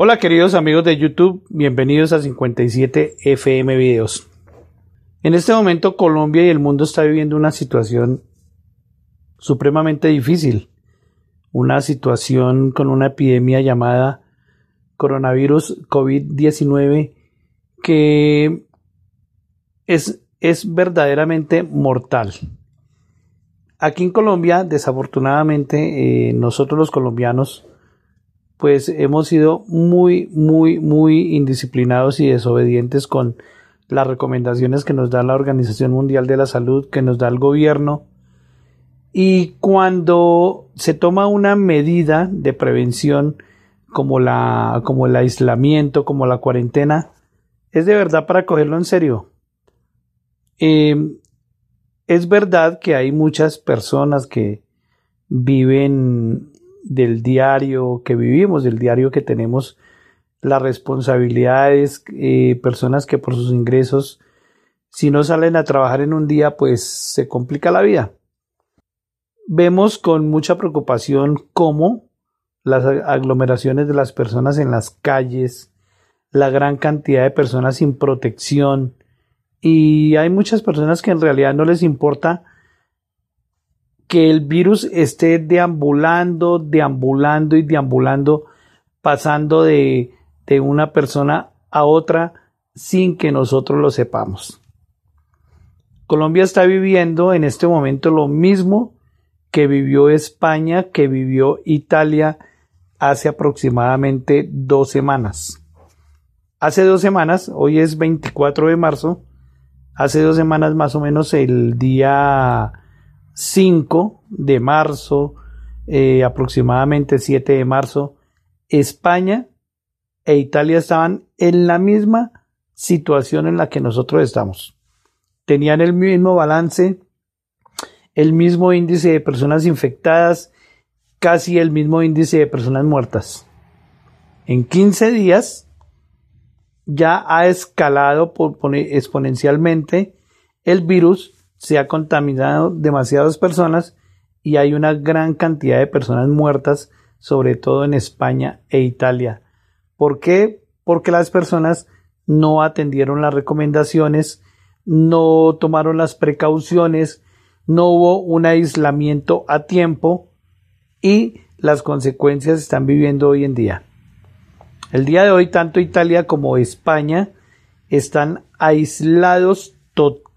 [0.00, 4.28] Hola queridos amigos de YouTube, bienvenidos a 57 FM Videos.
[5.24, 8.22] En este momento Colombia y el mundo está viviendo una situación
[9.40, 10.68] supremamente difícil,
[11.50, 14.20] una situación con una epidemia llamada
[14.96, 17.14] coronavirus COVID-19
[17.82, 18.62] que
[19.88, 22.34] es, es verdaderamente mortal.
[23.80, 27.68] Aquí en Colombia, desafortunadamente, eh, nosotros los colombianos
[28.58, 33.36] pues hemos sido muy, muy, muy indisciplinados y desobedientes con
[33.88, 37.38] las recomendaciones que nos da la Organización Mundial de la Salud, que nos da el
[37.38, 38.02] gobierno.
[39.12, 43.36] Y cuando se toma una medida de prevención
[43.92, 47.12] como, la, como el aislamiento, como la cuarentena,
[47.70, 49.30] es de verdad para cogerlo en serio.
[50.58, 51.16] Eh,
[52.08, 54.62] es verdad que hay muchas personas que
[55.28, 56.50] viven
[56.82, 59.78] del diario que vivimos, del diario que tenemos
[60.40, 64.20] las responsabilidades, eh, personas que por sus ingresos,
[64.90, 68.12] si no salen a trabajar en un día, pues se complica la vida.
[69.46, 72.04] Vemos con mucha preocupación cómo
[72.64, 75.72] las aglomeraciones de las personas en las calles,
[76.30, 78.94] la gran cantidad de personas sin protección,
[79.60, 82.44] y hay muchas personas que en realidad no les importa
[84.08, 88.46] que el virus esté deambulando, deambulando y deambulando,
[89.02, 90.14] pasando de,
[90.46, 92.32] de una persona a otra
[92.74, 94.62] sin que nosotros lo sepamos.
[96.06, 98.94] Colombia está viviendo en este momento lo mismo
[99.50, 102.38] que vivió España, que vivió Italia
[102.98, 105.62] hace aproximadamente dos semanas.
[106.60, 109.22] Hace dos semanas, hoy es 24 de marzo,
[109.94, 112.72] hace dos semanas más o menos el día
[113.40, 115.36] 5 de marzo,
[115.86, 118.16] eh, aproximadamente 7 de marzo,
[118.68, 119.46] España
[120.24, 122.32] e Italia estaban en la misma
[122.74, 124.76] situación en la que nosotros estamos.
[125.44, 126.98] Tenían el mismo balance,
[128.16, 130.52] el mismo índice de personas infectadas,
[131.20, 133.46] casi el mismo índice de personas muertas.
[134.46, 135.68] En 15 días
[136.86, 138.34] ya ha escalado
[138.72, 140.16] exponencialmente
[140.64, 143.96] el virus se ha contaminado demasiadas personas
[144.42, 149.42] y hay una gran cantidad de personas muertas, sobre todo en España e Italia.
[149.96, 150.64] ¿Por qué?
[150.84, 151.86] Porque las personas
[152.26, 154.42] no atendieron las recomendaciones,
[154.84, 157.22] no tomaron las precauciones,
[157.66, 160.30] no hubo un aislamiento a tiempo
[161.02, 163.82] y las consecuencias están viviendo hoy en día.
[164.92, 167.30] El día de hoy tanto Italia como España
[167.88, 170.27] están aislados totalmente.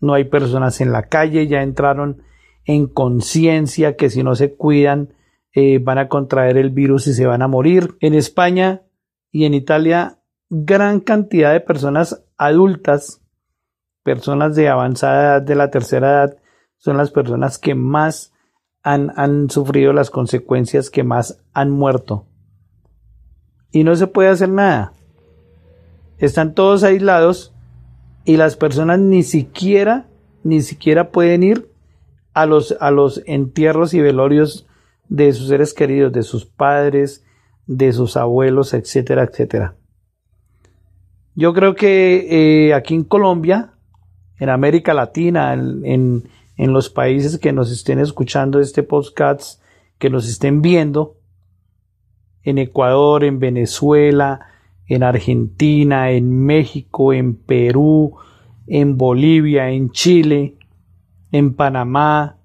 [0.00, 2.22] No hay personas en la calle, ya entraron
[2.64, 5.14] en conciencia que si no se cuidan
[5.52, 7.96] eh, van a contraer el virus y se van a morir.
[8.00, 8.82] En España
[9.30, 10.18] y en Italia,
[10.50, 13.22] gran cantidad de personas adultas,
[14.02, 16.36] personas de avanzada edad, de la tercera edad,
[16.76, 18.32] son las personas que más
[18.82, 22.26] han, han sufrido las consecuencias, que más han muerto.
[23.70, 24.92] Y no se puede hacer nada
[26.18, 27.54] están todos aislados
[28.24, 30.08] y las personas ni siquiera,
[30.42, 31.70] ni siquiera pueden ir
[32.34, 34.66] a los, a los entierros y velorios
[35.08, 37.24] de sus seres queridos, de sus padres,
[37.66, 39.76] de sus abuelos, etcétera, etcétera.
[41.34, 43.72] Yo creo que eh, aquí en Colombia,
[44.38, 49.62] en América Latina, en, en los países que nos estén escuchando este podcast,
[49.98, 51.16] que nos estén viendo,
[52.42, 54.40] en Ecuador, en Venezuela,
[54.88, 58.14] en Argentina, en México, en Perú,
[58.66, 60.56] en Bolivia, en Chile,
[61.32, 62.36] en Panamá,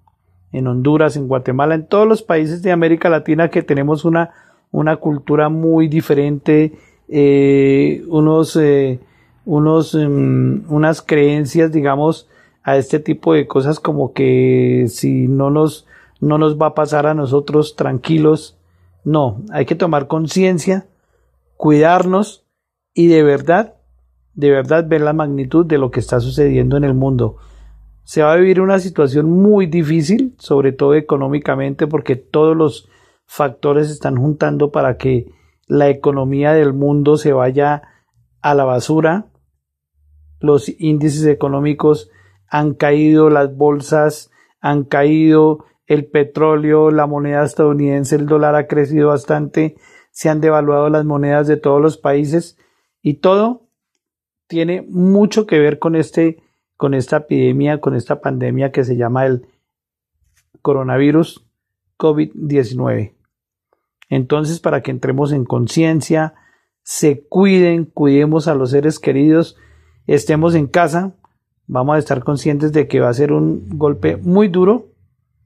[0.51, 4.31] en Honduras, en Guatemala, en todos los países de América Latina que tenemos una,
[4.71, 6.73] una cultura muy diferente,
[7.07, 8.99] eh, unos, eh,
[9.45, 12.27] unos, em, unas creencias, digamos,
[12.63, 15.87] a este tipo de cosas como que si no nos,
[16.19, 18.57] no nos va a pasar a nosotros tranquilos.
[19.03, 20.85] No, hay que tomar conciencia
[21.61, 22.47] cuidarnos
[22.91, 23.75] y de verdad,
[24.33, 27.37] de verdad ver la magnitud de lo que está sucediendo en el mundo.
[28.03, 32.89] Se va a vivir una situación muy difícil, sobre todo económicamente, porque todos los
[33.27, 35.27] factores están juntando para que
[35.67, 37.83] la economía del mundo se vaya
[38.41, 39.27] a la basura.
[40.39, 42.09] Los índices económicos
[42.47, 44.31] han caído, las bolsas
[44.61, 49.75] han caído, el petróleo, la moneda estadounidense, el dólar ha crecido bastante,
[50.21, 52.55] se han devaluado las monedas de todos los países
[53.01, 53.63] y todo
[54.45, 56.43] tiene mucho que ver con este
[56.77, 59.47] con esta epidemia, con esta pandemia que se llama el
[60.61, 61.47] coronavirus
[61.97, 63.15] COVID-19.
[64.09, 66.35] Entonces, para que entremos en conciencia,
[66.83, 69.57] se cuiden, cuidemos a los seres queridos,
[70.05, 71.15] estemos en casa,
[71.65, 74.85] vamos a estar conscientes de que va a ser un golpe muy duro,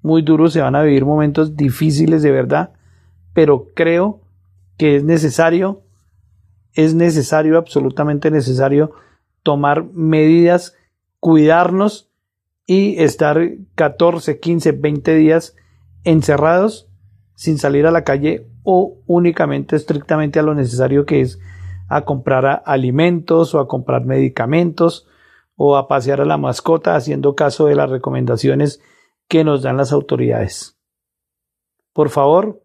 [0.02, 2.74] muy duro, se van a vivir momentos difíciles de verdad,
[3.34, 4.25] pero creo
[4.78, 5.84] que es necesario,
[6.74, 8.92] es necesario, absolutamente necesario
[9.44, 10.76] tomar medidas,
[11.20, 12.10] cuidarnos
[12.66, 13.40] y estar
[13.76, 15.56] 14, 15, 20 días
[16.04, 16.90] encerrados
[17.36, 21.40] sin salir a la calle o únicamente estrictamente a lo necesario que es
[21.88, 25.08] a comprar alimentos o a comprar medicamentos
[25.56, 28.82] o a pasear a la mascota haciendo caso de las recomendaciones
[29.28, 30.78] que nos dan las autoridades.
[31.94, 32.65] Por favor,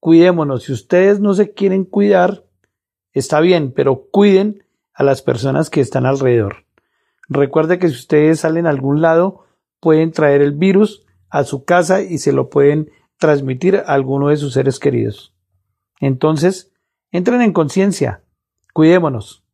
[0.00, 0.64] cuidémonos.
[0.64, 2.44] Si ustedes no se quieren cuidar,
[3.12, 6.64] está bien, pero cuiden a las personas que están alrededor.
[7.28, 9.44] Recuerde que si ustedes salen a algún lado,
[9.80, 14.36] pueden traer el virus a su casa y se lo pueden transmitir a alguno de
[14.36, 15.34] sus seres queridos.
[16.00, 16.72] Entonces,
[17.10, 18.22] entren en conciencia,
[18.72, 19.45] cuidémonos.